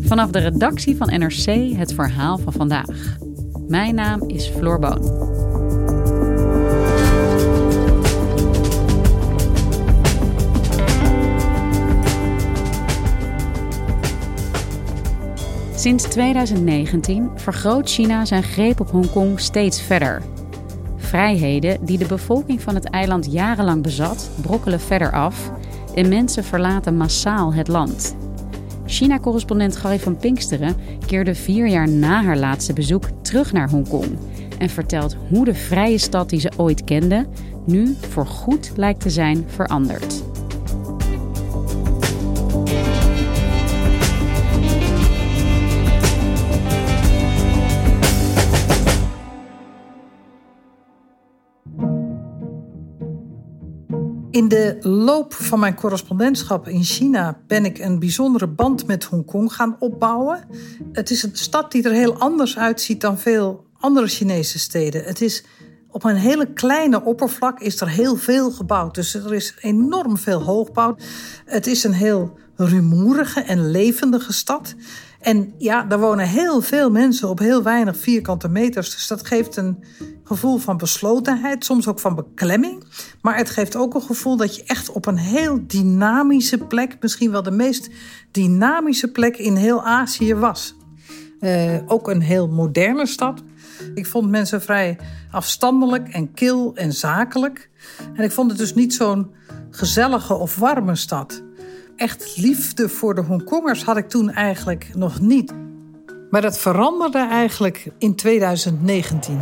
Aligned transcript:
Vanaf 0.00 0.30
de 0.30 0.38
redactie 0.38 0.96
van 0.96 1.06
NRC 1.06 1.76
het 1.76 1.94
verhaal 1.94 2.38
van 2.38 2.52
vandaag. 2.52 3.16
Mijn 3.68 3.94
naam 3.94 4.22
is 4.28 4.46
Floor 4.46 4.78
Boon. 4.78 5.32
Sinds 15.74 16.04
2019 16.04 17.30
vergroot 17.34 17.90
China 17.90 18.24
zijn 18.24 18.42
greep 18.42 18.80
op 18.80 18.90
Hongkong 18.90 19.40
steeds 19.40 19.82
verder. 19.82 20.22
Vrijheden 20.96 21.84
die 21.84 21.98
de 21.98 22.06
bevolking 22.06 22.62
van 22.62 22.74
het 22.74 22.84
eiland 22.84 23.32
jarenlang 23.32 23.82
bezat, 23.82 24.30
brokkelen 24.40 24.80
verder 24.80 25.12
af 25.12 25.50
en 25.94 26.08
mensen 26.08 26.44
verlaten 26.44 26.96
massaal 26.96 27.54
het 27.54 27.68
land. 27.68 28.16
China-correspondent 28.86 29.76
Gary 29.76 29.98
van 29.98 30.16
Pinksteren 30.16 30.76
keerde 31.06 31.34
vier 31.34 31.66
jaar 31.66 31.88
na 31.88 32.22
haar 32.22 32.38
laatste 32.38 32.72
bezoek 32.72 33.04
terug 33.22 33.52
naar 33.52 33.70
Hongkong 33.70 34.18
en 34.58 34.68
vertelt 34.68 35.16
hoe 35.28 35.44
de 35.44 35.54
vrije 35.54 35.98
stad 35.98 36.30
die 36.30 36.40
ze 36.40 36.52
ooit 36.56 36.84
kende 36.84 37.26
nu 37.66 37.96
voor 38.10 38.26
goed 38.26 38.72
lijkt 38.76 39.00
te 39.00 39.10
zijn 39.10 39.44
veranderd. 39.48 40.33
In 54.34 54.48
de 54.48 54.76
loop 54.80 55.34
van 55.34 55.58
mijn 55.58 55.74
correspondentschap 55.74 56.68
in 56.68 56.84
China 56.84 57.40
ben 57.46 57.64
ik 57.64 57.78
een 57.78 57.98
bijzondere 57.98 58.46
band 58.46 58.86
met 58.86 59.04
Hongkong 59.04 59.52
gaan 59.52 59.76
opbouwen. 59.78 60.44
Het 60.92 61.10
is 61.10 61.22
een 61.22 61.36
stad 61.36 61.72
die 61.72 61.82
er 61.82 61.92
heel 61.92 62.18
anders 62.18 62.58
uitziet 62.58 63.00
dan 63.00 63.18
veel 63.18 63.66
andere 63.78 64.06
Chinese 64.06 64.58
steden. 64.58 65.04
Het 65.04 65.20
is 65.20 65.44
op 65.90 66.04
een 66.04 66.16
hele 66.16 66.52
kleine 66.52 67.04
oppervlak 67.04 67.60
is 67.60 67.80
er 67.80 67.88
heel 67.88 68.16
veel 68.16 68.50
gebouwd. 68.50 68.94
Dus 68.94 69.14
er 69.14 69.34
is 69.34 69.54
enorm 69.60 70.18
veel 70.18 70.42
hoogbouw. 70.42 70.96
Het 71.44 71.66
is 71.66 71.84
een 71.84 71.92
heel 71.92 72.38
rumoerige 72.56 73.40
en 73.40 73.70
levendige 73.70 74.32
stad. 74.32 74.74
En 75.24 75.54
ja, 75.58 75.82
daar 75.82 76.00
wonen 76.00 76.28
heel 76.28 76.60
veel 76.60 76.90
mensen 76.90 77.28
op 77.28 77.38
heel 77.38 77.62
weinig 77.62 77.96
vierkante 77.96 78.48
meters. 78.48 78.90
Dus 78.90 79.06
dat 79.06 79.26
geeft 79.26 79.56
een 79.56 79.84
gevoel 80.24 80.58
van 80.58 80.76
beslotenheid, 80.76 81.64
soms 81.64 81.88
ook 81.88 82.00
van 82.00 82.14
beklemming. 82.14 82.84
Maar 83.22 83.36
het 83.36 83.50
geeft 83.50 83.76
ook 83.76 83.94
een 83.94 84.02
gevoel 84.02 84.36
dat 84.36 84.56
je 84.56 84.62
echt 84.64 84.90
op 84.90 85.06
een 85.06 85.16
heel 85.16 85.60
dynamische 85.66 86.58
plek, 86.58 86.96
misschien 87.00 87.30
wel 87.30 87.42
de 87.42 87.50
meest 87.50 87.90
dynamische 88.30 89.10
plek 89.10 89.36
in 89.36 89.56
heel 89.56 89.84
Azië 89.84 90.34
was. 90.34 90.74
Uh, 91.40 91.78
ook 91.86 92.08
een 92.08 92.22
heel 92.22 92.48
moderne 92.48 93.06
stad. 93.06 93.42
Ik 93.94 94.06
vond 94.06 94.30
mensen 94.30 94.62
vrij 94.62 94.98
afstandelijk 95.30 96.08
en 96.08 96.32
kil 96.32 96.72
en 96.74 96.92
zakelijk. 96.92 97.70
En 98.14 98.24
ik 98.24 98.32
vond 98.32 98.50
het 98.50 98.58
dus 98.58 98.74
niet 98.74 98.94
zo'n 98.94 99.34
gezellige 99.70 100.34
of 100.34 100.56
warme 100.56 100.94
stad 100.94 101.43
echt 101.96 102.36
liefde 102.36 102.88
voor 102.88 103.14
de 103.14 103.20
Hongkongers 103.20 103.84
had 103.84 103.96
ik 103.96 104.08
toen 104.08 104.30
eigenlijk 104.30 104.90
nog 104.94 105.20
niet. 105.20 105.52
Maar 106.30 106.42
dat 106.42 106.58
veranderde 106.58 107.26
eigenlijk 107.30 107.86
in 107.98 108.14
2019. 108.14 109.40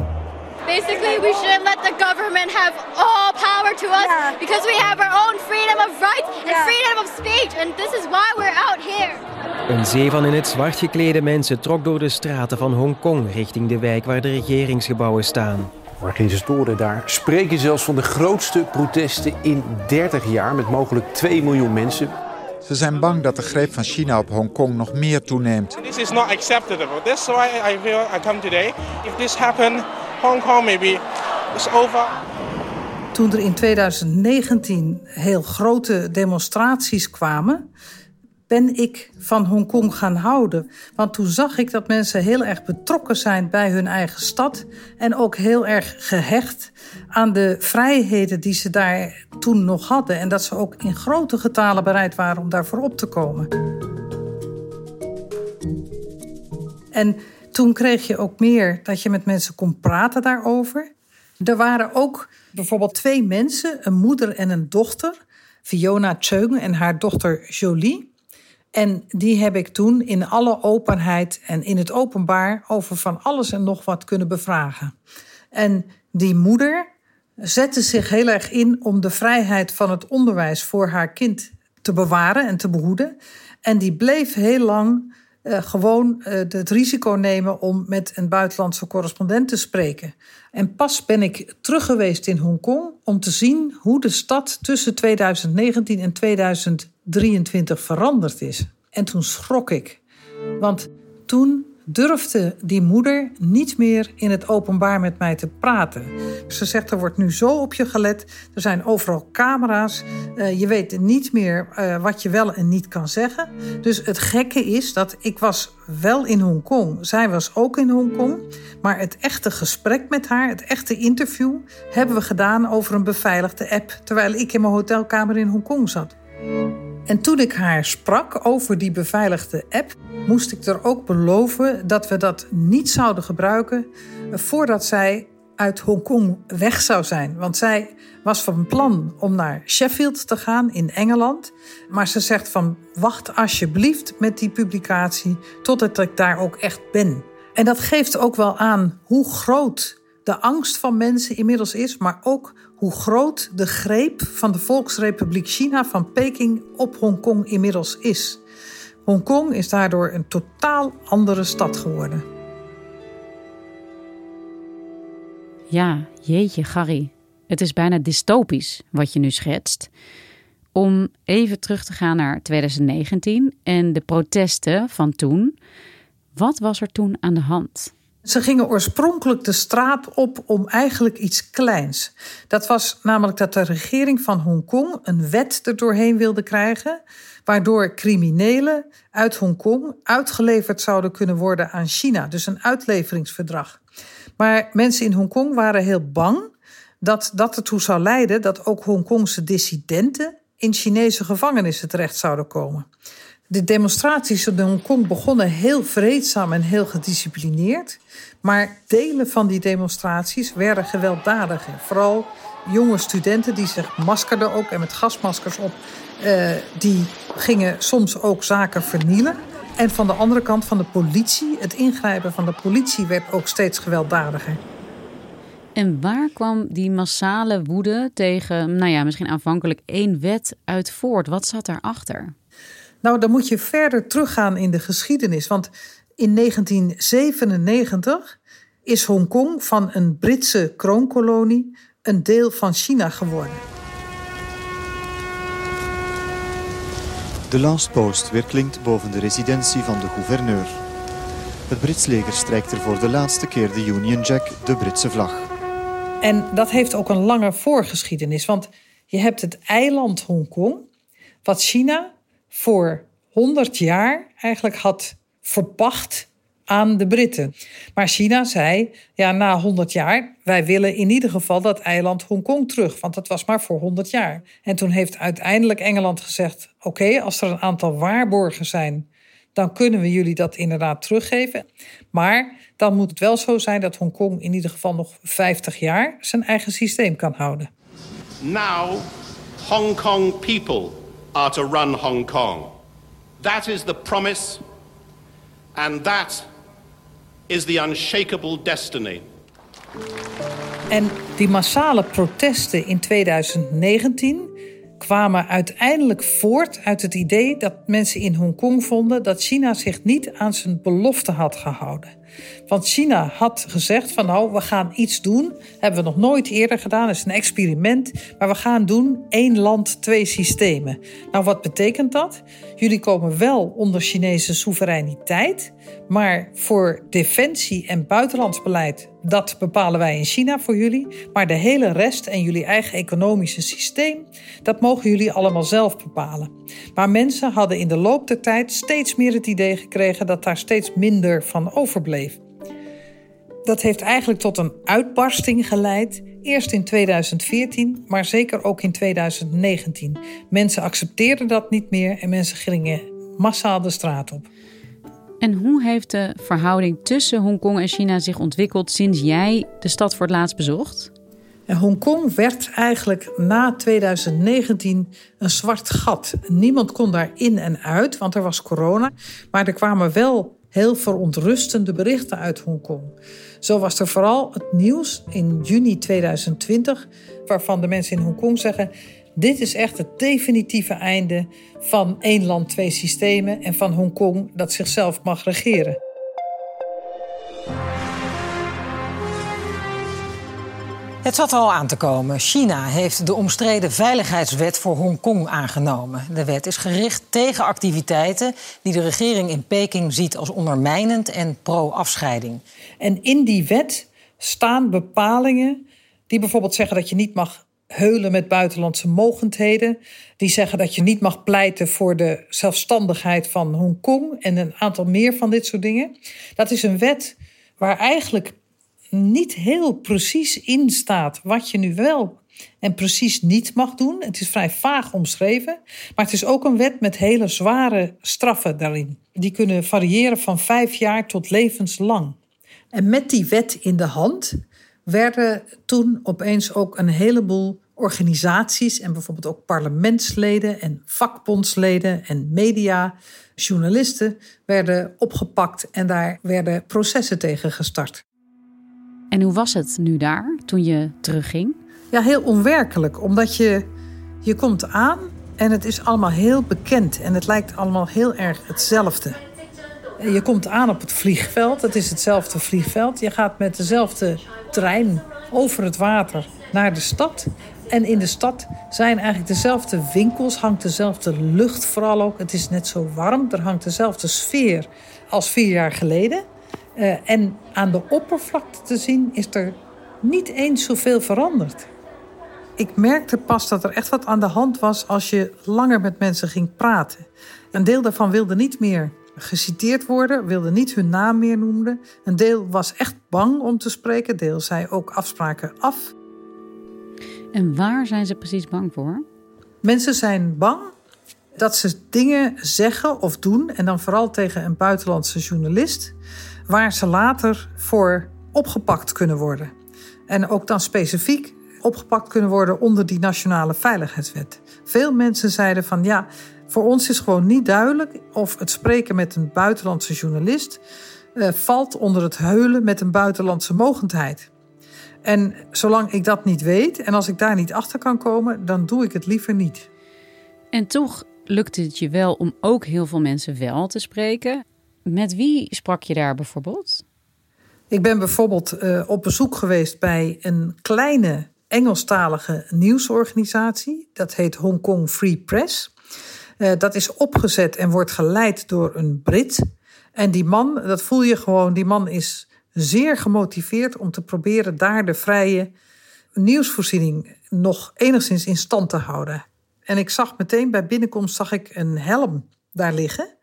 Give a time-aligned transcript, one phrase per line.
[0.66, 4.38] Basically, we shouldn't let the government have all power to us yeah.
[4.38, 6.64] because we have our own freedom of rights and yeah.
[6.64, 7.52] freedom of speech.
[7.62, 9.12] And this is why we're out here.
[9.68, 13.68] Een zee van in het zwart geklede mensen trok door de straten van Hongkong richting
[13.68, 15.70] de wijk waar de regeringsgebouwen staan.
[16.00, 21.72] Organisatoren daar spreken zelfs van de grootste protesten in 30 jaar met mogelijk 2 miljoen
[21.72, 22.10] mensen.
[22.66, 25.78] Ze zijn bang dat de greep van China op Hongkong nog meer toeneemt.
[25.82, 27.02] This is not acceptable.
[27.04, 28.74] That's why I feel I come today.
[29.04, 29.84] If this happen,
[30.20, 30.98] Hong Kong maybe
[31.56, 32.06] is over.
[33.12, 37.74] Toen er in 2019 heel grote demonstraties kwamen,
[38.52, 40.70] ben ik van Hongkong gaan houden.
[40.94, 44.66] Want toen zag ik dat mensen heel erg betrokken zijn bij hun eigen stad.
[44.98, 46.72] En ook heel erg gehecht
[47.08, 50.18] aan de vrijheden die ze daar toen nog hadden.
[50.18, 53.48] En dat ze ook in grote getalen bereid waren om daarvoor op te komen.
[56.90, 57.16] En
[57.52, 60.92] toen kreeg je ook meer dat je met mensen kon praten daarover.
[61.44, 65.14] Er waren ook bijvoorbeeld twee mensen, een moeder en een dochter.
[65.62, 68.11] Fiona Cheung en haar dochter Jolie.
[68.72, 73.52] En die heb ik toen in alle openheid en in het openbaar over van alles
[73.52, 74.94] en nog wat kunnen bevragen.
[75.50, 76.88] En die moeder
[77.36, 81.52] zette zich heel erg in om de vrijheid van het onderwijs voor haar kind
[81.82, 83.16] te bewaren en te behoeden.
[83.60, 88.86] En die bleef heel lang uh, gewoon uh, het risico nemen om met een buitenlandse
[88.86, 90.14] correspondent te spreken.
[90.50, 94.94] En pas ben ik terug geweest in Hongkong om te zien hoe de stad tussen
[94.94, 98.66] 2019 en 2023 veranderd is.
[98.90, 100.00] En toen schrok ik.
[100.60, 100.88] Want
[101.26, 106.04] toen durfde die moeder niet meer in het openbaar met mij te praten.
[106.48, 108.24] Ze zegt, er wordt nu zo op je gelet.
[108.54, 110.04] Er zijn overal camera's.
[110.36, 113.48] Uh, je weet niet meer uh, wat je wel en niet kan zeggen.
[113.80, 117.06] Dus het gekke is dat ik was wel in Hongkong.
[117.06, 118.40] Zij was ook in Hongkong.
[118.82, 121.54] Maar het echte gesprek met haar, het echte interview...
[121.90, 124.00] hebben we gedaan over een beveiligde app...
[124.04, 126.16] terwijl ik in mijn hotelkamer in Hongkong zat.
[127.06, 129.94] En toen ik haar sprak over die beveiligde app,
[130.26, 133.86] moest ik er ook beloven dat we dat niet zouden gebruiken
[134.32, 135.26] voordat zij
[135.56, 137.36] uit Hongkong weg zou zijn.
[137.36, 137.94] Want zij
[138.24, 141.52] was van plan om naar Sheffield te gaan in Engeland.
[141.88, 147.24] Maar ze zegt van wacht alsjeblieft met die publicatie totdat ik daar ook echt ben.
[147.54, 152.18] En dat geeft ook wel aan hoe groot de angst van mensen inmiddels is, maar
[152.22, 158.38] ook hoe groot de greep van de Volksrepubliek China van Peking op Hongkong inmiddels is.
[159.04, 162.24] Hongkong is daardoor een totaal andere stad geworden.
[165.68, 167.12] Ja, jeetje, Gary.
[167.46, 169.90] Het is bijna dystopisch wat je nu schetst.
[170.72, 175.58] Om even terug te gaan naar 2019 en de protesten van toen.
[176.34, 177.94] Wat was er toen aan de hand?
[178.22, 182.12] Ze gingen oorspronkelijk de straat op om eigenlijk iets kleins.
[182.48, 187.02] Dat was namelijk dat de regering van Hongkong een wet er doorheen wilde krijgen,
[187.44, 192.26] waardoor criminelen uit Hongkong uitgeleverd zouden kunnen worden aan China.
[192.26, 193.80] Dus een uitleveringsverdrag.
[194.36, 196.56] Maar mensen in Hongkong waren heel bang
[196.98, 202.86] dat dat ertoe zou leiden dat ook Hongkongse dissidenten in Chinese gevangenissen terecht zouden komen.
[203.52, 207.98] De demonstraties in Hongkong begonnen heel vreedzaam en heel gedisciplineerd.
[208.40, 211.74] Maar delen van die demonstraties werden gewelddadiger.
[211.78, 212.26] Vooral
[212.72, 215.72] jonge studenten die zich maskerden ook en met gasmaskers op.
[216.24, 217.04] Uh, die
[217.36, 219.36] gingen soms ook zaken vernielen.
[219.76, 223.48] En van de andere kant van de politie, het ingrijpen van de politie werd ook
[223.48, 224.56] steeds gewelddadiger.
[225.72, 231.26] En waar kwam die massale woede tegen, nou ja, misschien aanvankelijk één wet uit voort?
[231.26, 232.34] Wat zat daarachter?
[233.02, 235.46] Nou, dan moet je verder teruggaan in de geschiedenis.
[235.46, 235.70] Want
[236.14, 238.38] in 1997
[238.82, 243.56] is Hongkong van een Britse kroonkolonie een deel van China geworden.
[247.50, 250.66] De last post weer klinkt boven de residentie van de gouverneur.
[251.68, 255.50] Het Brits leger strijkt er voor de laatste keer de Union Jack, de Britse vlag.
[256.20, 258.46] En dat heeft ook een lange voorgeschiedenis.
[258.46, 258.68] Want
[259.06, 260.76] je hebt het eiland Hongkong,
[261.42, 262.12] wat China
[262.52, 266.30] voor 100 jaar eigenlijk had verpacht
[266.64, 267.54] aan de Britten.
[267.94, 272.68] Maar China zei, ja, na 100 jaar, wij willen in ieder geval dat eiland Hongkong
[272.68, 274.42] terug, want dat was maar voor 100 jaar.
[274.62, 279.10] En toen heeft uiteindelijk Engeland gezegd, oké, als er een aantal waarborgen zijn,
[279.52, 281.66] dan kunnen we jullie dat inderdaad teruggeven.
[282.10, 286.16] Maar dan moet het wel zo zijn dat Hongkong in ieder geval nog 50 jaar
[286.20, 287.70] zijn eigen systeem kan houden.
[288.40, 288.98] Now,
[289.68, 291.01] Hong Kong people
[291.32, 292.70] are to run Hong Kong.
[293.40, 294.60] That is the promise,
[295.74, 296.44] and that
[297.46, 299.20] is the unshakable destiny.
[300.88, 304.50] En die massale protesten in 2019
[304.98, 310.32] kwamen uiteindelijk voort uit het idee dat mensen in Hongkong vonden dat China zich niet
[310.32, 312.10] aan zijn belofte had gehouden.
[312.66, 315.52] Want China had gezegd van nou, we gaan iets doen.
[315.78, 317.08] Hebben we nog nooit eerder gedaan.
[317.08, 318.12] Is een experiment.
[318.38, 320.98] Maar we gaan doen één land, twee systemen.
[321.32, 322.42] Nou, wat betekent dat?
[322.76, 325.72] Jullie komen wel onder Chinese soevereiniteit.
[326.08, 331.06] Maar voor defensie en buitenlands beleid, dat bepalen wij in China voor jullie.
[331.32, 334.26] Maar de hele rest en jullie eigen economische systeem,
[334.62, 336.50] dat mogen jullie allemaal zelf bepalen.
[336.94, 340.56] Maar mensen hadden in de loop der tijd steeds meer het idee gekregen dat daar
[340.56, 342.21] steeds minder van overbleef.
[343.62, 346.22] Dat heeft eigenlijk tot een uitbarsting geleid.
[346.42, 350.16] Eerst in 2014, maar zeker ook in 2019.
[350.50, 353.00] Mensen accepteerden dat niet meer en mensen gingen
[353.36, 354.46] massaal de straat op.
[355.38, 360.16] En hoe heeft de verhouding tussen Hongkong en China zich ontwikkeld sinds jij de stad
[360.16, 361.12] voor het laatst bezocht?
[361.66, 366.34] Hongkong werd eigenlijk na 2019 een zwart gat.
[366.48, 369.10] Niemand kon daar in en uit, want er was corona.
[369.50, 373.02] Maar er kwamen wel heel verontrustende berichten uit Hongkong.
[373.62, 377.08] Zo was er vooral het nieuws in juni 2020,
[377.46, 378.90] waarvan de mensen in Hongkong zeggen:
[379.34, 381.46] dit is echt het definitieve einde
[381.78, 385.98] van één land, twee systemen en van Hongkong dat zichzelf mag regeren.
[391.22, 392.38] Het zat al aan te komen.
[392.38, 396.26] China heeft de omstreden veiligheidswet voor Hongkong aangenomen.
[396.34, 401.58] De wet is gericht tegen activiteiten die de regering in Peking ziet als ondermijnend en
[401.62, 402.60] pro-afscheiding.
[402.98, 405.86] En in die wet staan bepalingen
[406.26, 409.98] die bijvoorbeeld zeggen dat je niet mag heulen met buitenlandse mogendheden.
[410.36, 415.04] Die zeggen dat je niet mag pleiten voor de zelfstandigheid van Hongkong en een aantal
[415.04, 416.16] meer van dit soort dingen.
[416.54, 417.36] Dat is een wet
[417.76, 418.52] waar eigenlijk
[419.12, 422.40] niet heel precies in staat wat je nu wel
[422.78, 424.16] en precies niet mag doen.
[424.20, 425.78] Het is vrij vaag omschreven,
[426.14, 429.18] maar het is ook een wet met hele zware straffen daarin.
[429.32, 432.34] Die kunnen variëren van vijf jaar tot levenslang.
[432.90, 434.52] En met die wet in de hand
[435.04, 443.14] werden toen opeens ook een heleboel organisaties en bijvoorbeeld ook parlementsleden en vakbondsleden en media,
[443.54, 448.24] journalisten werden opgepakt en daar werden processen tegen gestart.
[449.32, 451.74] En hoe was het nu daar toen je terugging?
[452.10, 453.22] Ja, heel onwerkelijk.
[453.22, 453.84] Omdat je,
[454.40, 455.18] je komt aan
[455.56, 457.20] en het is allemaal heel bekend.
[457.20, 459.32] En het lijkt allemaal heel erg hetzelfde.
[460.20, 461.82] Je komt aan op het vliegveld.
[461.82, 463.20] Het is hetzelfde vliegveld.
[463.20, 464.38] Je gaat met dezelfde
[464.70, 467.46] trein over het water naar de stad.
[467.88, 472.38] En in de stad zijn eigenlijk dezelfde winkels, hangt dezelfde lucht vooral ook.
[472.38, 474.86] Het is net zo warm, er hangt dezelfde sfeer
[475.28, 476.44] als vier jaar geleden.
[476.96, 479.72] Uh, en aan de oppervlakte te zien is er
[480.20, 481.86] niet eens zoveel veranderd.
[482.74, 486.18] Ik merkte pas dat er echt wat aan de hand was als je langer met
[486.18, 487.26] mensen ging praten.
[487.70, 492.00] Een deel daarvan wilde niet meer geciteerd worden, wilde niet hun naam meer noemen.
[492.24, 496.14] Een deel was echt bang om te spreken, deel zei ook afspraken af.
[497.52, 499.24] En waar zijn ze precies bang voor?
[499.80, 500.80] Mensen zijn bang
[501.56, 506.14] dat ze dingen zeggen of doen, en dan vooral tegen een buitenlandse journalist,
[506.66, 509.72] waar ze later voor opgepakt kunnen worden.
[510.26, 514.60] En ook dan specifiek opgepakt kunnen worden onder die nationale veiligheidswet.
[514.84, 516.26] Veel mensen zeiden van ja,
[516.66, 520.80] voor ons is gewoon niet duidelijk of het spreken met een buitenlandse journalist
[521.34, 524.50] uh, valt onder het heulen met een buitenlandse mogendheid.
[525.22, 528.86] En zolang ik dat niet weet en als ik daar niet achter kan komen, dan
[528.86, 529.90] doe ik het liever niet.
[530.70, 534.64] En toch lukte het je wel om ook heel veel mensen wel te spreken.
[535.02, 537.04] Met wie sprak je daar bijvoorbeeld?
[537.88, 544.10] Ik ben bijvoorbeeld uh, op bezoek geweest bij een kleine Engelstalige nieuwsorganisatie.
[544.12, 545.94] Dat heet Hong Kong Free Press.
[546.58, 549.58] Uh, dat is opgezet en wordt geleid door een Brit.
[550.12, 554.76] En die man, dat voel je gewoon, die man is zeer gemotiveerd om te proberen
[554.76, 555.72] daar de vrije
[556.34, 559.44] nieuwsvoorziening nog enigszins in stand te houden.
[559.80, 563.36] En ik zag meteen bij binnenkomst zag ik een helm daar liggen.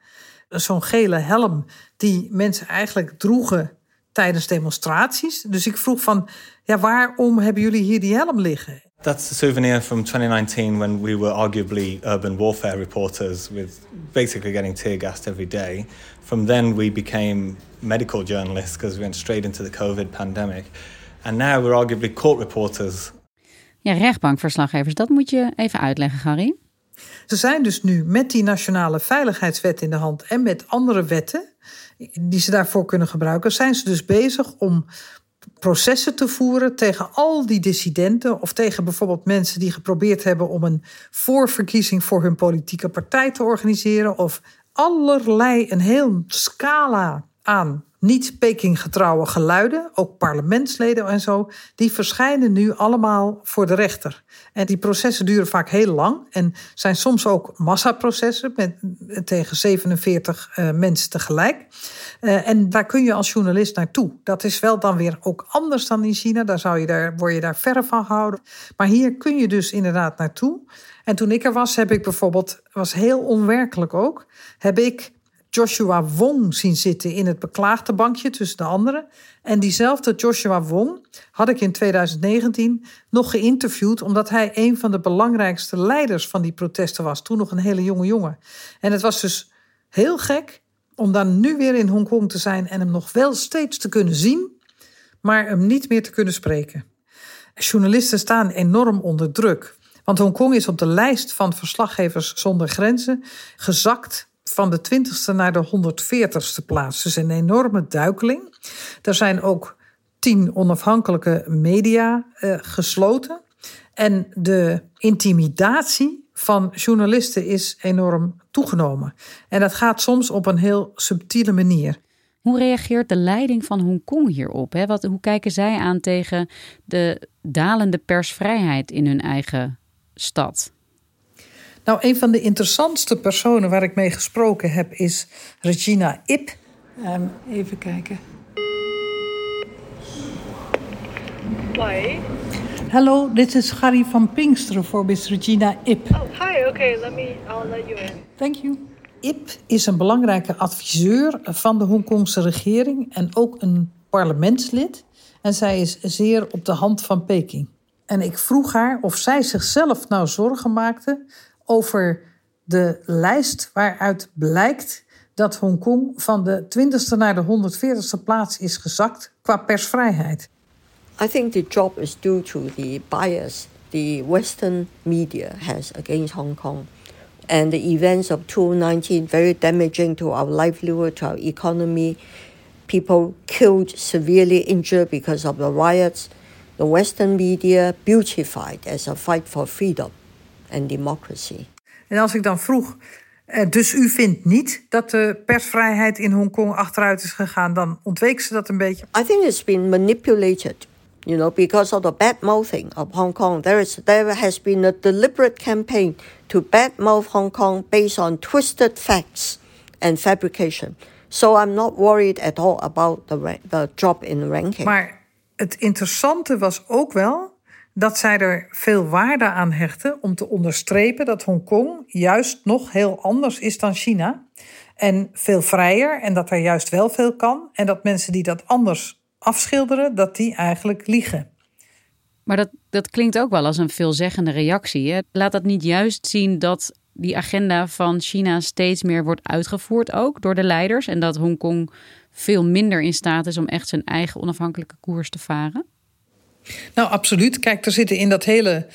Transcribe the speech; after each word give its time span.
Zo'n 0.49 0.83
gele 0.83 1.17
helm 1.17 1.65
die 1.97 2.27
mensen 2.31 2.67
eigenlijk 2.67 3.13
droegen 3.17 3.77
tijdens 4.11 4.47
demonstraties. 4.47 5.41
Dus 5.41 5.67
ik 5.67 5.77
vroeg 5.77 6.01
van, 6.01 6.29
ja, 6.63 6.79
waarom 6.79 7.39
hebben 7.39 7.63
jullie 7.63 7.83
hier 7.83 7.99
die 7.99 8.15
helm 8.15 8.39
liggen? 8.39 8.81
That's 9.01 9.31
a 9.31 9.33
souvenir 9.33 9.81
from 9.81 10.03
2019 10.03 10.77
when 10.77 11.01
we 11.01 11.17
were 11.17 11.31
arguably 11.31 11.99
urban 12.03 12.37
warfare 12.37 12.77
reporters 12.77 13.49
with 13.49 13.79
basically 14.11 14.51
getting 14.51 14.75
tear 14.75 14.99
gassed 14.99 15.27
every 15.27 15.47
day. 15.47 15.85
From 16.23 16.45
then 16.45 16.75
we 16.75 16.91
became 16.91 17.55
medical 17.79 18.23
journalists 18.23 18.75
because 18.75 18.95
we 18.95 19.01
went 19.01 19.15
straight 19.15 19.45
into 19.45 19.63
the 19.63 19.77
COVID 19.77 20.09
pandemic. 20.09 20.65
And 21.21 21.37
now 21.37 21.63
we're 21.63 21.85
arguably 21.85 22.13
court 22.13 22.39
reporters. 22.39 23.11
Ja, 23.81 23.93
rechtbankverslaggevers, 23.93 24.93
dat 24.93 25.09
moet 25.09 25.29
je 25.29 25.51
even 25.55 25.79
uitleggen, 25.79 26.19
Gary. 26.19 26.55
Ze 27.25 27.35
zijn 27.35 27.63
dus 27.63 27.83
nu 27.83 28.03
met 28.05 28.31
die 28.31 28.43
nationale 28.43 28.99
veiligheidswet 28.99 29.81
in 29.81 29.89
de 29.89 29.95
hand 29.95 30.23
en 30.23 30.43
met 30.43 30.63
andere 30.67 31.03
wetten 31.03 31.43
die 32.21 32.39
ze 32.39 32.51
daarvoor 32.51 32.85
kunnen 32.85 33.07
gebruiken, 33.07 33.51
zijn 33.51 33.75
ze 33.75 33.85
dus 33.85 34.05
bezig 34.05 34.53
om 34.57 34.85
processen 35.59 36.15
te 36.15 36.27
voeren 36.27 36.75
tegen 36.75 37.09
al 37.13 37.45
die 37.45 37.59
dissidenten 37.59 38.41
of 38.41 38.53
tegen 38.53 38.83
bijvoorbeeld 38.83 39.25
mensen 39.25 39.59
die 39.59 39.71
geprobeerd 39.71 40.23
hebben 40.23 40.49
om 40.49 40.63
een 40.63 40.83
voorverkiezing 41.11 42.03
voor 42.03 42.21
hun 42.23 42.35
politieke 42.35 42.89
partij 42.89 43.31
te 43.31 43.43
organiseren 43.43 44.17
of 44.17 44.41
allerlei 44.71 45.65
een 45.69 45.79
heel 45.79 46.23
scala 46.27 47.25
aan 47.41 47.83
niet 47.99 48.39
Peking-getrouwe 48.39 49.25
geluiden, 49.25 49.89
ook 49.93 50.17
parlementsleden 50.17 51.07
en 51.07 51.19
zo, 51.19 51.49
die 51.75 51.91
verschijnen 51.91 52.51
nu 52.51 52.73
allemaal 52.73 53.39
voor 53.43 53.65
de 53.65 53.73
rechter. 53.73 54.23
En 54.53 54.65
die 54.65 54.77
processen 54.77 55.25
duren 55.25 55.47
vaak 55.47 55.69
heel 55.69 55.93
lang 55.93 56.27
en 56.29 56.53
zijn 56.73 56.95
soms 56.95 57.25
ook 57.25 57.57
massaprocessen 57.57 58.53
met, 58.55 58.75
tegen 59.23 59.55
47 59.57 60.51
uh, 60.55 60.71
mensen 60.71 61.09
tegelijk. 61.09 61.65
Uh, 62.21 62.47
en 62.47 62.69
daar 62.69 62.85
kun 62.85 63.03
je 63.03 63.13
als 63.13 63.31
journalist 63.31 63.75
naartoe. 63.75 64.11
Dat 64.23 64.43
is 64.43 64.59
wel 64.59 64.79
dan 64.79 64.97
weer 64.97 65.17
ook 65.21 65.45
anders 65.49 65.87
dan 65.87 66.03
in 66.03 66.13
China. 66.13 66.43
Daar, 66.43 66.59
zou 66.59 66.79
je 66.79 66.85
daar 66.85 67.15
word 67.17 67.33
je 67.33 67.39
daar 67.39 67.55
verre 67.55 67.83
van 67.83 68.05
gehouden. 68.05 68.39
Maar 68.77 68.87
hier 68.87 69.15
kun 69.15 69.37
je 69.37 69.47
dus 69.47 69.71
inderdaad 69.71 70.17
naartoe. 70.17 70.59
En 71.03 71.15
toen 71.15 71.31
ik 71.31 71.43
er 71.43 71.53
was, 71.53 71.75
heb 71.75 71.91
ik 71.91 72.03
bijvoorbeeld, 72.03 72.61
was 72.71 72.93
heel 72.93 73.19
onwerkelijk 73.19 73.93
ook, 73.93 74.25
heb 74.57 74.79
ik 74.79 75.11
Joshua 75.49 76.03
Wong 76.03 76.55
zien 76.55 76.75
zitten 76.75 77.11
in 77.11 77.25
het 77.25 77.39
beklaagde 77.39 77.93
bankje 77.93 78.29
tussen 78.29 78.57
de 78.57 78.63
anderen. 78.63 79.07
En 79.41 79.59
diezelfde 79.59 80.13
Joshua 80.15 80.61
Wong 80.61 81.05
had 81.31 81.49
ik 81.49 81.61
in 81.61 81.71
2019 81.71 82.85
nog 83.09 83.31
geïnterviewd, 83.31 84.01
omdat 84.01 84.29
hij 84.29 84.51
een 84.53 84.77
van 84.77 84.91
de 84.91 84.99
belangrijkste 84.99 85.77
leiders 85.77 86.27
van 86.27 86.41
die 86.41 86.51
protesten 86.51 87.03
was. 87.03 87.21
Toen 87.21 87.37
nog 87.37 87.51
een 87.51 87.57
hele 87.57 87.83
jonge 87.83 88.05
jongen. 88.05 88.37
En 88.79 88.91
het 88.91 89.01
was 89.01 89.21
dus 89.21 89.51
heel 89.89 90.17
gek 90.17 90.61
om 90.95 91.11
dan 91.11 91.39
nu 91.39 91.57
weer 91.57 91.75
in 91.75 91.87
Hongkong 91.87 92.29
te 92.29 92.37
zijn 92.37 92.67
en 92.67 92.79
hem 92.79 92.91
nog 92.91 93.11
wel 93.11 93.33
steeds 93.33 93.77
te 93.77 93.89
kunnen 93.89 94.15
zien, 94.15 94.61
maar 95.21 95.47
hem 95.47 95.67
niet 95.67 95.89
meer 95.89 96.03
te 96.03 96.09
kunnen 96.09 96.33
spreken. 96.33 96.83
Journalisten 97.55 98.19
staan 98.19 98.49
enorm 98.49 98.99
onder 98.99 99.31
druk. 99.31 99.77
Want 100.03 100.17
Hongkong 100.17 100.55
is 100.55 100.67
op 100.67 100.77
de 100.77 100.85
lijst 100.85 101.33
van 101.33 101.53
verslaggevers 101.53 102.33
zonder 102.33 102.69
grenzen 102.69 103.23
gezakt 103.55 104.28
van 104.53 104.69
de 104.69 104.79
20ste 104.79 105.35
naar 105.35 105.51
de 105.51 105.65
140ste 105.65 106.65
plaats. 106.65 107.03
Dus 107.03 107.15
een 107.15 107.31
enorme 107.31 107.85
duikeling. 107.87 108.55
Er 109.01 109.13
zijn 109.13 109.41
ook 109.41 109.77
tien 110.19 110.55
onafhankelijke 110.55 111.43
media 111.47 112.25
uh, 112.39 112.57
gesloten. 112.61 113.41
En 113.93 114.27
de 114.33 114.81
intimidatie 114.97 116.29
van 116.33 116.71
journalisten 116.75 117.45
is 117.45 117.77
enorm 117.81 118.41
toegenomen. 118.51 119.13
En 119.49 119.59
dat 119.59 119.73
gaat 119.73 120.01
soms 120.01 120.29
op 120.29 120.45
een 120.45 120.57
heel 120.57 120.91
subtiele 120.95 121.51
manier. 121.51 121.97
Hoe 122.39 122.57
reageert 122.57 123.09
de 123.09 123.15
leiding 123.15 123.65
van 123.65 123.79
Hongkong 123.79 124.27
hierop? 124.27 124.73
Hè? 124.73 124.85
Wat, 124.85 125.03
hoe 125.03 125.19
kijken 125.19 125.51
zij 125.51 125.77
aan 125.77 125.99
tegen 125.99 126.49
de 126.85 127.27
dalende 127.41 127.97
persvrijheid 127.97 128.91
in 128.91 129.07
hun 129.07 129.19
eigen 129.19 129.79
stad? 130.13 130.71
Nou, 131.89 132.01
een 132.01 132.17
van 132.17 132.31
de 132.31 132.41
interessantste 132.41 133.19
personen 133.19 133.69
waar 133.69 133.83
ik 133.83 133.95
mee 133.95 134.11
gesproken 134.11 134.71
heb 134.71 134.93
is 134.93 135.27
Regina 135.61 136.21
Ip. 136.25 136.55
Um, 137.05 137.31
even 137.49 137.77
kijken. 137.77 138.19
Why? 141.73 142.19
Hello, 142.87 143.33
dit 143.33 143.55
is 143.55 143.71
Gary 143.71 144.05
van 144.05 144.33
Pinksteren 144.33 144.83
voor 144.83 145.05
Miss 145.05 145.29
Regina 145.29 145.77
Ip. 145.83 146.09
Oh, 146.11 146.21
hi. 146.21 146.67
Okay, 146.67 146.99
let 146.99 147.13
me. 147.13 147.35
I'll 147.47 147.69
let 147.69 147.87
you 147.87 147.99
in. 147.99 148.11
Thank 148.35 148.55
you. 148.55 148.87
Ip 149.19 149.49
is 149.65 149.85
een 149.85 149.97
belangrijke 149.97 150.55
adviseur 150.55 151.39
van 151.43 151.77
de 151.79 151.85
Hongkongse 151.85 152.41
regering 152.41 153.15
en 153.15 153.35
ook 153.35 153.55
een 153.59 153.91
parlementslid. 154.09 155.03
En 155.41 155.53
zij 155.53 155.81
is 155.81 155.99
zeer 156.01 156.47
op 156.51 156.65
de 156.65 156.73
hand 156.73 157.01
van 157.01 157.25
Peking. 157.25 157.67
En 158.05 158.21
ik 158.21 158.37
vroeg 158.37 158.73
haar 158.73 158.99
of 159.01 159.15
zij 159.15 159.41
zichzelf 159.41 160.07
nou 160.07 160.27
zorgen 160.27 160.73
maakte 160.73 161.25
over 161.69 162.21
de 162.63 162.99
lijst 163.05 163.69
waaruit 163.73 164.29
blijkt 164.33 165.03
dat 165.33 165.55
Hongkong 165.55 166.13
van 166.15 166.43
de 166.43 166.63
20ste 166.63 167.17
naar 167.17 167.35
de 167.35 167.43
140ste 167.43 168.23
plaats 168.23 168.57
is 168.57 168.77
gezakt 168.77 169.31
qua 169.41 169.57
persvrijheid. 169.57 170.49
I 171.21 171.27
think 171.27 171.51
the 171.51 171.65
job 171.69 171.97
is 171.97 172.17
due 172.19 172.41
to 172.41 172.65
the 172.75 173.01
bias 173.09 173.67
the 173.89 174.23
Western 174.27 174.87
media 175.01 175.51
has 175.57 175.91
against 175.93 176.33
Hong 176.33 176.55
Kong. 176.55 176.85
And 177.47 177.71
the 177.71 177.87
events 177.87 178.31
of 178.31 178.39
2019 178.45 179.27
very 179.27 179.55
damaging 179.59 180.17
to 180.17 180.31
our 180.31 180.49
livelihood, 180.49 181.15
to 181.15 181.25
our 181.25 181.37
economy. 181.37 182.17
people 182.89 183.35
killed, 183.45 183.97
severely 183.97 184.57
injured 184.57 185.09
because 185.09 185.45
of 185.45 185.57
the 185.57 185.71
riots, 185.71 186.27
the 186.77 186.85
Western 186.85 187.37
media 187.37 187.93
beautified 188.03 188.79
as 188.87 189.07
a 189.07 189.15
fight 189.15 189.47
for 189.47 189.67
freedom 189.67 190.11
and 190.71 190.89
democracy. 190.89 191.65
En 192.07 192.17
als 192.17 192.35
ik 192.35 192.43
dan 192.43 192.59
vroeg, 192.59 192.97
eh, 193.45 193.69
dus 193.69 193.93
u 193.93 194.09
vindt 194.09 194.45
niet 194.45 194.85
dat 194.89 195.09
de 195.09 195.41
persvrijheid 195.45 196.19
in 196.19 196.31
Hongkong 196.31 196.75
achteruit 196.75 197.23
is 197.23 197.31
gegaan, 197.31 197.73
dan 197.73 197.99
ontweek 198.03 198.39
ze 198.39 198.53
dat 198.53 198.69
een 198.69 198.77
beetje. 198.77 199.05
I 199.19 199.23
think 199.23 199.43
it's 199.43 199.63
been 199.63 199.89
manipulated, 199.89 200.87
you 201.19 201.37
know, 201.37 201.53
because 201.53 201.95
of 201.95 202.01
the 202.01 202.11
bad 202.11 202.41
mouthing 202.41 202.97
of 202.97 203.07
Hong 203.11 203.33
Kong. 203.33 203.63
There 203.63 203.79
is 203.79 203.97
there 204.03 204.33
has 204.33 204.61
been 204.61 204.85
a 204.85 204.91
deliberate 204.99 205.63
campaign 205.63 206.17
to 206.47 206.61
badmouth 206.61 207.27
Hong 207.31 207.51
Kong 207.51 207.85
based 207.89 208.17
on 208.17 208.39
twisted 208.39 208.99
facts 208.99 209.59
and 209.99 210.19
fabrication. 210.19 210.95
So 211.27 211.55
I'm 211.55 211.73
not 211.73 211.95
worried 211.95 212.39
at 212.39 212.59
all 212.59 212.79
about 212.81 213.27
the 213.27 213.59
the 213.69 213.89
drop 213.95 214.23
in 214.23 214.49
ranking. 214.49 214.85
Maar 214.85 215.21
het 215.55 215.75
interessante 215.75 216.57
was 216.57 216.83
ook 216.87 217.13
wel 217.13 217.57
dat 217.99 218.17
zij 218.17 218.37
er 218.37 218.67
veel 218.69 219.07
waarde 219.07 219.45
aan 219.45 219.71
hechten 219.71 220.17
om 220.21 220.35
te 220.35 220.49
onderstrepen 220.49 221.25
dat 221.25 221.43
Hongkong 221.43 222.03
juist 222.05 222.65
nog 222.65 222.91
heel 222.91 223.21
anders 223.21 223.59
is 223.59 223.77
dan 223.77 223.93
China. 223.93 224.45
En 224.95 225.29
veel 225.33 225.61
vrijer 225.61 226.21
en 226.21 226.33
dat 226.33 226.51
er 226.51 226.57
juist 226.57 226.89
wel 226.89 227.09
veel 227.09 227.35
kan. 227.35 227.69
En 227.73 227.85
dat 227.85 228.03
mensen 228.03 228.31
die 228.31 228.43
dat 228.43 228.67
anders 228.67 229.21
afschilderen, 229.37 230.15
dat 230.15 230.35
die 230.35 230.55
eigenlijk 230.55 231.07
liegen. 231.07 231.51
Maar 232.43 232.57
dat, 232.57 232.69
dat 232.89 233.09
klinkt 233.09 233.37
ook 233.37 233.49
wel 233.49 233.65
als 233.65 233.77
een 233.77 233.89
veelzeggende 233.89 234.51
reactie. 234.51 235.23
Laat 235.31 235.51
dat 235.51 235.63
niet 235.63 235.83
juist 235.83 236.27
zien 236.27 236.59
dat 236.59 236.91
die 237.13 237.37
agenda 237.37 237.87
van 237.87 238.21
China 238.21 238.59
steeds 238.59 239.03
meer 239.03 239.23
wordt 239.23 239.47
uitgevoerd 239.47 240.11
ook 240.11 240.41
door 240.41 240.55
de 240.55 240.63
leiders. 240.63 241.07
En 241.07 241.19
dat 241.19 241.35
Hongkong 241.35 241.91
veel 242.31 242.65
minder 242.65 243.01
in 243.01 243.13
staat 243.13 243.45
is 243.45 243.57
om 243.57 243.65
echt 243.65 243.87
zijn 243.87 244.03
eigen 244.03 244.41
onafhankelijke 244.41 244.95
koers 244.99 245.29
te 245.29 245.39
varen? 245.39 245.85
Nou, 246.93 247.09
absoluut. 247.09 247.59
Kijk, 247.59 247.85
er 247.85 247.91
zitten 247.91 248.17
in 248.17 248.29
dat 248.29 248.43
hele 248.43 248.87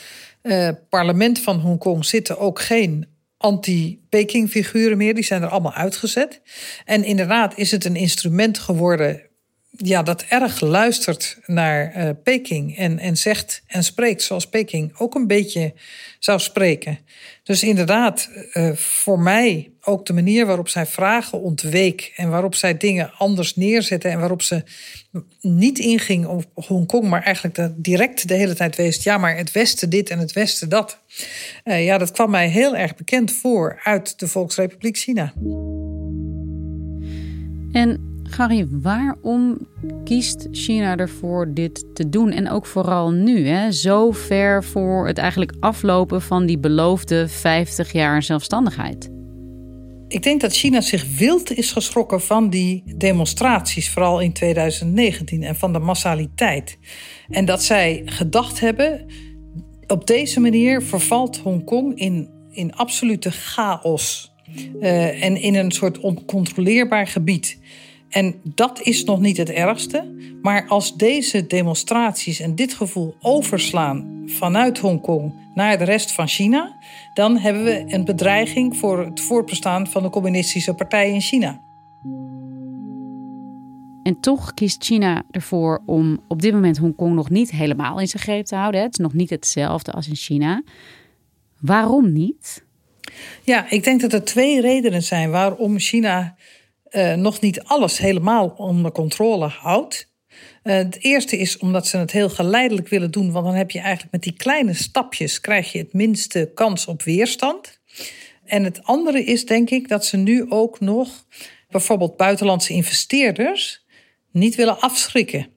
uh, 0.43 0.69
parlement 0.89 1.41
van 1.41 1.61
Hongkong 1.61 2.05
zitten 2.05 2.39
ook 2.39 2.61
geen 2.61 3.07
anti-Peking-figuren 3.37 4.97
meer. 4.97 5.15
Die 5.15 5.25
zijn 5.25 5.43
er 5.43 5.49
allemaal 5.49 5.73
uitgezet. 5.73 6.41
En 6.85 7.05
inderdaad 7.05 7.59
is 7.59 7.71
het 7.71 7.85
een 7.85 7.97
instrument 7.97 8.59
geworden 8.59 9.23
ja, 9.77 10.03
dat 10.03 10.25
erg 10.29 10.61
luistert 10.61 11.39
naar 11.47 11.97
uh, 11.97 12.11
Peking 12.23 12.77
en, 12.77 12.99
en 12.99 13.17
zegt 13.17 13.63
en 13.67 13.85
spreekt 13.85 14.23
zoals 14.23 14.49
Peking 14.49 14.99
ook 14.99 15.15
een 15.15 15.27
beetje 15.27 15.75
zou 16.19 16.41
spreken. 16.41 16.99
Dus 17.43 17.63
inderdaad, 17.63 18.31
uh, 18.55 18.73
voor 18.73 19.19
mij 19.19 19.71
ook 19.81 20.07
de 20.07 20.13
manier 20.13 20.47
waarop 20.47 20.69
zij 20.69 20.87
vragen 20.87 21.41
ontweek 21.41 22.13
en 22.17 22.31
waarop 22.31 22.55
zij 22.55 22.77
dingen 22.77 23.13
anders 23.19 23.57
neerzetten 23.57 24.11
en 24.11 24.19
waarop 24.19 24.43
ze 24.43 24.63
niet 25.41 25.79
inging 25.79 26.27
op 26.27 26.45
Hongkong, 26.55 27.09
maar 27.09 27.23
eigenlijk 27.23 27.69
direct 27.77 28.29
de 28.29 28.35
hele 28.35 28.55
tijd 28.55 28.77
wees, 28.77 29.03
ja, 29.03 29.19
maar 29.19 29.37
het 29.37 29.53
Westen 29.53 29.91
dit 29.91 30.11
en 30.11 30.19
het 30.19 30.33
Westen 30.33 30.69
dat. 30.69 30.99
Uh, 31.65 31.85
ja, 31.85 31.99
dat 31.99 32.11
kwam 32.11 32.31
mij 32.31 32.49
heel 32.49 32.77
erg 32.77 32.95
bekend 32.95 33.33
voor 33.33 33.81
uit 33.83 34.19
de 34.19 34.29
Volksrepubliek 34.29 34.97
China. 34.97 35.33
En 37.73 38.14
Gary, 38.35 38.67
waarom 38.71 39.59
kiest 40.05 40.49
China 40.51 40.97
ervoor 40.97 41.55
dit 41.55 41.95
te 41.95 42.09
doen? 42.09 42.31
En 42.31 42.51
ook 42.51 42.67
vooral 42.67 43.11
nu, 43.11 43.47
hè? 43.47 43.73
zo 43.73 44.11
ver 44.11 44.65
voor 44.65 45.07
het 45.07 45.19
eigenlijk 45.19 45.53
aflopen 45.61 46.23
van 46.23 46.47
die 46.47 46.59
beloofde 46.59 47.29
50 47.29 47.93
jaar 47.93 48.23
zelfstandigheid. 48.23 49.11
Ik 50.09 50.23
denk 50.23 50.41
dat 50.41 50.53
China 50.53 50.81
zich 50.81 51.17
wild 51.19 51.53
is 51.53 51.73
geschrokken 51.73 52.23
van 52.23 52.51
die 52.51 52.83
demonstraties, 52.97 53.91
vooral 53.91 54.21
in 54.21 54.33
2019, 54.33 55.43
en 55.43 55.57
van 55.57 55.73
de 55.73 55.79
massaliteit. 55.79 56.79
En 57.29 57.45
dat 57.45 57.63
zij 57.63 58.03
gedacht 58.05 58.61
hebben, 58.61 59.07
op 59.87 60.07
deze 60.07 60.41
manier 60.41 60.83
vervalt 60.83 61.39
Hongkong 61.39 61.99
in, 61.99 62.31
in 62.51 62.75
absolute 62.75 63.31
chaos. 63.31 64.33
Uh, 64.81 65.23
en 65.25 65.37
in 65.37 65.55
een 65.55 65.71
soort 65.73 65.99
oncontroleerbaar 65.99 67.07
gebied. 67.07 67.59
En 68.15 68.41
dat 68.43 68.81
is 68.83 69.05
nog 69.05 69.21
niet 69.21 69.37
het 69.37 69.51
ergste. 69.51 70.15
Maar 70.43 70.67
als 70.69 70.97
deze 70.97 71.47
demonstraties 71.47 72.41
en 72.41 72.55
dit 72.55 72.75
gevoel 72.75 73.15
overslaan 73.21 74.23
vanuit 74.27 74.79
Hongkong 74.79 75.35
naar 75.55 75.79
de 75.79 75.85
rest 75.85 76.13
van 76.13 76.29
China, 76.29 76.77
dan 77.15 77.37
hebben 77.37 77.65
we 77.65 77.85
een 77.87 78.05
bedreiging 78.05 78.77
voor 78.77 79.05
het 79.05 79.21
voortbestaan 79.21 79.87
van 79.87 80.03
de 80.03 80.11
communistische 80.11 80.75
partij 80.75 81.11
in 81.11 81.21
China. 81.21 81.61
En 84.03 84.21
toch 84.21 84.55
kiest 84.55 84.85
China 84.85 85.23
ervoor 85.31 85.83
om 85.87 86.21
op 86.29 86.43
dit 86.43 86.53
moment 86.53 86.79
Hongkong 86.79 87.15
nog 87.15 87.31
niet 87.31 87.51
helemaal 87.51 88.01
in 88.01 88.09
zijn 88.09 88.23
greep 88.23 88.45
te 88.45 88.57
houden. 88.57 88.83
Het 88.83 88.93
is 88.93 89.05
nog 89.05 89.13
niet 89.13 89.31
hetzelfde 89.31 89.93
als 89.93 90.09
in 90.09 90.17
China. 90.17 90.63
Waarom 91.61 92.13
niet? 92.13 92.65
Ja, 93.43 93.71
ik 93.71 93.85
denk 93.85 94.01
dat 94.01 94.13
er 94.13 94.25
twee 94.25 94.61
redenen 94.61 95.03
zijn 95.03 95.31
waarom 95.31 95.79
China 95.79 96.37
uh, 96.97 97.15
nog 97.15 97.41
niet 97.41 97.63
alles 97.63 97.99
helemaal 97.99 98.49
onder 98.57 98.93
controle 98.93 99.47
houdt. 99.47 100.13
Uh, 100.63 100.75
het 100.75 100.99
eerste 101.01 101.39
is 101.39 101.59
omdat 101.59 101.87
ze 101.87 101.97
het 101.97 102.11
heel 102.11 102.31
geleidelijk 102.31 102.89
willen 102.89 103.11
doen, 103.11 103.33
want 103.33 103.45
dan 103.45 103.55
heb 103.55 103.71
je 103.71 103.79
eigenlijk 103.79 104.13
met 104.13 104.23
die 104.23 104.33
kleine 104.33 104.75
stapjes 104.75 105.41
krijg 105.41 105.73
je 105.73 105.79
het 105.79 105.93
minste 105.93 106.51
kans 106.55 106.87
op 106.87 107.03
weerstand. 107.03 107.81
En 108.45 108.65
het 108.65 108.85
andere 108.85 109.25
is 109.25 109.47
denk 109.47 109.71
ik 109.71 109.89
dat 109.89 110.07
ze 110.07 110.17
nu 110.17 110.51
ook 110.51 110.81
nog 110.81 111.27
bijvoorbeeld 111.69 112.17
buitenlandse 112.17 112.73
investeerders 112.73 113.85
niet 114.31 114.55
willen 114.55 114.81
afschrikken. 114.81 115.54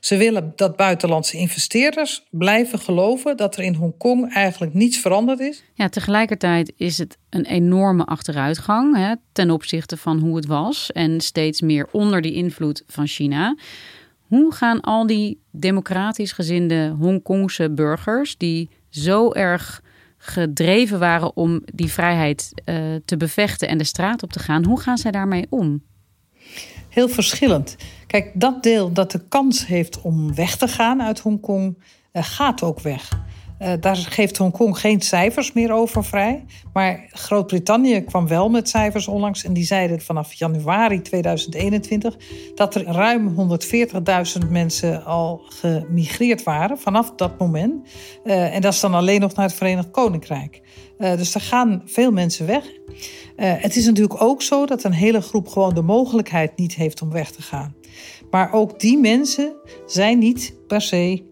Ze 0.00 0.16
willen 0.16 0.52
dat 0.56 0.76
buitenlandse 0.76 1.36
investeerders 1.36 2.26
blijven 2.30 2.78
geloven 2.78 3.36
dat 3.36 3.56
er 3.56 3.62
in 3.62 3.74
Hongkong 3.74 4.34
eigenlijk 4.34 4.74
niets 4.74 4.98
veranderd 4.98 5.40
is. 5.40 5.62
Ja, 5.74 5.88
tegelijkertijd 5.88 6.72
is 6.76 6.98
het 6.98 7.18
een 7.30 7.44
enorme 7.44 8.04
achteruitgang 8.04 8.96
hè, 8.96 9.14
ten 9.32 9.50
opzichte 9.50 9.96
van 9.96 10.18
hoe 10.18 10.36
het 10.36 10.46
was 10.46 10.92
en 10.92 11.20
steeds 11.20 11.60
meer 11.60 11.88
onder 11.92 12.20
die 12.20 12.32
invloed 12.32 12.82
van 12.86 13.06
China. 13.06 13.56
Hoe 14.26 14.54
gaan 14.54 14.80
al 14.80 15.06
die 15.06 15.40
democratisch 15.50 16.32
gezinde 16.32 16.94
Hongkongse 16.98 17.70
burgers, 17.70 18.36
die 18.36 18.70
zo 18.88 19.32
erg 19.32 19.82
gedreven 20.16 20.98
waren 20.98 21.36
om 21.36 21.62
die 21.74 21.92
vrijheid 21.92 22.52
uh, 22.64 22.76
te 23.04 23.16
bevechten 23.16 23.68
en 23.68 23.78
de 23.78 23.84
straat 23.84 24.22
op 24.22 24.32
te 24.32 24.38
gaan, 24.38 24.64
hoe 24.64 24.80
gaan 24.80 24.98
zij 24.98 25.10
daarmee 25.10 25.46
om? 25.48 25.82
Heel 26.90 27.08
verschillend. 27.08 27.76
Kijk, 28.06 28.30
dat 28.34 28.62
deel 28.62 28.92
dat 28.92 29.10
de 29.10 29.20
kans 29.28 29.66
heeft 29.66 30.00
om 30.00 30.34
weg 30.34 30.56
te 30.56 30.68
gaan 30.68 31.02
uit 31.02 31.20
Hongkong, 31.20 31.78
uh, 32.12 32.22
gaat 32.22 32.62
ook 32.62 32.80
weg. 32.80 33.20
Uh, 33.62 33.72
daar 33.80 33.96
geeft 33.96 34.36
Hongkong 34.36 34.78
geen 34.78 35.00
cijfers 35.00 35.52
meer 35.52 35.72
over 35.72 36.04
vrij. 36.04 36.44
Maar 36.72 37.06
Groot-Brittannië 37.10 38.00
kwam 38.00 38.28
wel 38.28 38.48
met 38.48 38.68
cijfers 38.68 39.08
onlangs. 39.08 39.44
En 39.44 39.52
die 39.52 39.64
zeiden 39.64 40.00
vanaf 40.00 40.32
januari 40.32 41.02
2021 41.02 42.16
dat 42.54 42.74
er 42.74 42.84
ruim 42.84 43.34
140.000 44.42 44.48
mensen 44.50 45.04
al 45.04 45.42
gemigreerd 45.44 46.42
waren 46.42 46.78
vanaf 46.78 47.12
dat 47.16 47.38
moment. 47.38 47.88
Uh, 48.24 48.54
en 48.54 48.60
dat 48.60 48.72
is 48.72 48.80
dan 48.80 48.94
alleen 48.94 49.20
nog 49.20 49.34
naar 49.34 49.46
het 49.46 49.54
Verenigd 49.54 49.90
Koninkrijk. 49.90 50.60
Uh, 50.98 51.16
dus 51.16 51.34
er 51.34 51.40
gaan 51.40 51.82
veel 51.84 52.10
mensen 52.10 52.46
weg. 52.46 52.64
het 53.36 53.76
is 53.76 53.86
natuurlijk 53.86 54.22
ook 54.22 54.42
zo 54.42 54.66
dat 54.66 54.84
een 54.84 54.92
hele 54.92 55.20
groep 55.20 55.48
gewoon 55.48 55.74
de 55.74 55.82
mogelijkheid 55.82 56.56
niet 56.56 56.74
heeft 56.74 57.02
om 57.02 57.10
weg 57.10 57.30
te 57.30 57.42
gaan. 57.42 57.74
Maar 58.30 58.52
ook 58.52 58.80
die 58.80 58.98
mensen 58.98 59.52
zijn 59.86 60.18
niet 60.18 60.54
per 60.66 60.80
se 60.80 61.29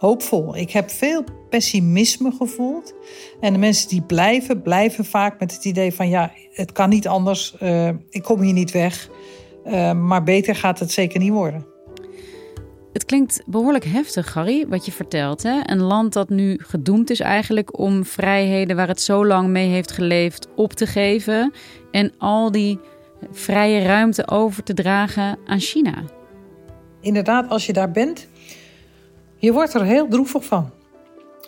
hoopvol. 0.00 0.56
Ik 0.56 0.70
heb 0.70 0.90
veel 0.90 1.24
pessimisme 1.48 2.32
gevoeld. 2.32 2.94
En 3.40 3.52
de 3.52 3.58
mensen 3.58 3.88
die 3.88 4.02
blijven, 4.02 4.62
blijven 4.62 5.04
vaak 5.04 5.40
met 5.40 5.52
het 5.52 5.64
idee 5.64 5.94
van 5.94 6.08
ja, 6.08 6.32
het 6.52 6.72
kan 6.72 6.88
niet 6.88 7.08
anders. 7.08 7.54
Uh, 7.62 7.88
ik 8.10 8.22
kom 8.22 8.40
hier 8.40 8.52
niet 8.52 8.70
weg. 8.70 9.08
Uh, 9.66 9.92
maar 9.92 10.22
beter 10.22 10.54
gaat 10.54 10.78
het 10.78 10.92
zeker 10.92 11.20
niet 11.20 11.32
worden. 11.32 11.66
Het 12.92 13.04
klinkt 13.04 13.42
behoorlijk 13.46 13.84
heftig, 13.84 14.34
Harry, 14.34 14.66
wat 14.68 14.84
je 14.84 14.92
vertelt. 14.92 15.42
Hè? 15.42 15.60
Een 15.64 15.82
land 15.82 16.12
dat 16.12 16.28
nu 16.28 16.58
gedoemd 16.62 17.10
is 17.10 17.20
eigenlijk 17.20 17.78
om 17.78 18.04
vrijheden 18.04 18.76
waar 18.76 18.88
het 18.88 19.00
zo 19.00 19.26
lang 19.26 19.48
mee 19.48 19.68
heeft 19.68 19.90
geleefd 19.90 20.48
op 20.56 20.72
te 20.72 20.86
geven. 20.86 21.52
En 21.90 22.12
al 22.18 22.50
die 22.50 22.78
vrije 23.32 23.82
ruimte 23.82 24.28
over 24.28 24.62
te 24.62 24.74
dragen 24.74 25.38
aan 25.46 25.60
China. 25.60 26.02
Inderdaad, 27.00 27.48
als 27.48 27.66
je 27.66 27.72
daar 27.72 27.90
bent, 27.90 28.28
je 29.40 29.52
wordt 29.52 29.74
er 29.74 29.84
heel 29.84 30.08
droevig 30.08 30.44
van. 30.44 30.70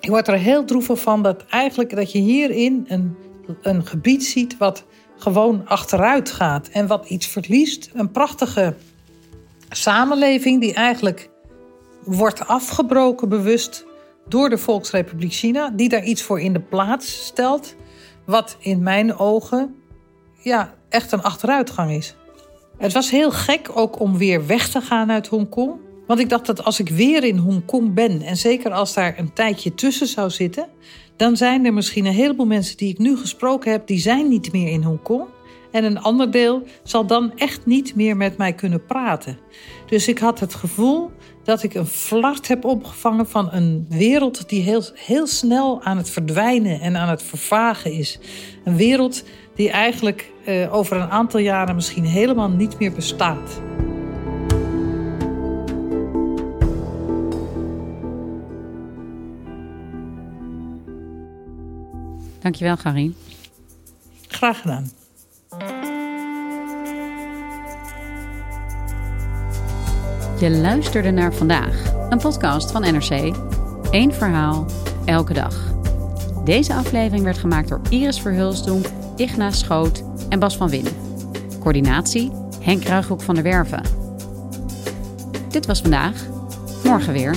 Je 0.01 0.11
wordt 0.11 0.29
er 0.29 0.39
heel 0.39 0.65
droevig 0.65 1.01
van 1.01 1.23
dat 1.23 1.45
eigenlijk 1.47 1.97
dat 1.97 2.13
je 2.13 2.19
hierin 2.19 2.85
een, 2.89 3.17
een 3.63 3.87
gebied 3.87 4.25
ziet 4.25 4.57
wat 4.57 4.85
gewoon 5.17 5.67
achteruit 5.67 6.31
gaat 6.31 6.69
en 6.69 6.87
wat 6.87 7.09
iets 7.09 7.27
verliest. 7.27 7.91
Een 7.95 8.11
prachtige 8.11 8.75
samenleving 9.69 10.61
die 10.61 10.75
eigenlijk 10.75 11.31
wordt 12.05 12.47
afgebroken 12.47 13.29
bewust 13.29 13.85
door 14.29 14.49
de 14.49 14.59
Volksrepubliek 14.59 15.33
China, 15.33 15.71
die 15.71 15.89
daar 15.89 16.05
iets 16.05 16.23
voor 16.23 16.41
in 16.41 16.53
de 16.53 16.61
plaats 16.61 17.25
stelt, 17.25 17.75
wat 18.25 18.57
in 18.61 18.83
mijn 18.83 19.17
ogen 19.19 19.75
ja, 20.39 20.75
echt 20.89 21.13
een 21.13 21.23
achteruitgang 21.23 21.91
is. 21.91 22.17
Het 22.79 22.93
was 22.93 23.11
heel 23.11 23.31
gek 23.31 23.71
ook 23.75 24.01
om 24.01 24.19
weer 24.19 24.47
weg 24.47 24.69
te 24.69 24.81
gaan 24.81 25.11
uit 25.11 25.27
Hongkong. 25.27 25.73
Want 26.13 26.25
ik 26.25 26.31
dacht 26.31 26.47
dat 26.47 26.65
als 26.65 26.81
ik 26.81 26.89
weer 26.89 27.25
in 27.25 27.37
Hongkong 27.37 27.95
ben, 27.95 28.23
en 28.23 28.37
zeker 28.37 28.71
als 28.73 28.95
daar 28.95 29.19
een 29.19 29.33
tijdje 29.33 29.75
tussen 29.75 30.07
zou 30.07 30.31
zitten, 30.31 30.69
dan 31.17 31.37
zijn 31.37 31.67
er 31.67 31.73
misschien 31.73 32.07
een 32.07 32.13
heleboel 32.13 32.47
mensen 32.47 32.77
die 32.77 32.91
ik 32.91 32.99
nu 32.99 33.17
gesproken 33.17 33.71
heb, 33.71 33.87
die 33.87 33.99
zijn 33.99 34.29
niet 34.29 34.53
meer 34.53 34.69
in 34.69 34.83
Hongkong. 34.83 35.25
En 35.71 35.85
een 35.85 36.01
ander 36.01 36.31
deel 36.31 36.63
zal 36.83 37.07
dan 37.07 37.33
echt 37.37 37.67
niet 37.67 37.95
meer 37.95 38.17
met 38.17 38.37
mij 38.37 38.53
kunnen 38.53 38.85
praten. 38.85 39.39
Dus 39.87 40.09
ik 40.09 40.19
had 40.19 40.41
het 40.41 40.55
gevoel 40.55 41.11
dat 41.45 41.63
ik 41.63 41.75
een 41.75 41.87
flart 41.87 42.49
heb 42.49 42.65
opgevangen 42.65 43.29
van 43.29 43.53
een 43.53 43.87
wereld 43.89 44.49
die 44.49 44.63
heel, 44.63 44.83
heel 44.95 45.27
snel 45.27 45.83
aan 45.83 45.97
het 45.97 46.11
verdwijnen 46.11 46.81
en 46.81 46.97
aan 46.97 47.09
het 47.09 47.23
vervagen 47.23 47.93
is. 47.93 48.19
Een 48.65 48.77
wereld 48.77 49.25
die 49.55 49.71
eigenlijk 49.71 50.33
uh, 50.47 50.75
over 50.75 50.97
een 50.97 51.11
aantal 51.11 51.41
jaren 51.41 51.75
misschien 51.75 52.05
helemaal 52.05 52.51
niet 52.51 52.79
meer 52.79 52.93
bestaat. 52.93 53.61
Dankjewel, 62.43 62.77
Karin. 62.77 63.17
Graag 64.29 64.61
gedaan. 64.61 64.91
Je 70.41 70.51
luisterde 70.51 71.11
naar 71.11 71.35
vandaag, 71.35 71.93
een 72.11 72.19
podcast 72.19 72.71
van 72.71 72.83
NRC. 72.83 73.37
Eén 73.91 74.13
verhaal, 74.13 74.67
elke 75.05 75.33
dag. 75.33 75.75
Deze 76.45 76.75
aflevering 76.75 77.25
werd 77.25 77.39
gemaakt 77.39 77.69
door 77.69 77.81
Iris 77.91 78.21
Verhulsdonk, 78.21 78.87
Igna 79.17 79.51
Schoot 79.51 80.03
en 80.29 80.39
Bas 80.39 80.57
van 80.57 80.69
Win. 80.69 80.87
Coördinatie 81.61 82.31
Henk 82.61 82.85
Ruighoek 82.85 83.23
van 83.23 83.35
der 83.35 83.45
Werven. 83.45 83.83
Dit 85.49 85.67
was 85.67 85.81
vandaag. 85.81 86.27
Morgen 86.85 87.13
weer. 87.13 87.37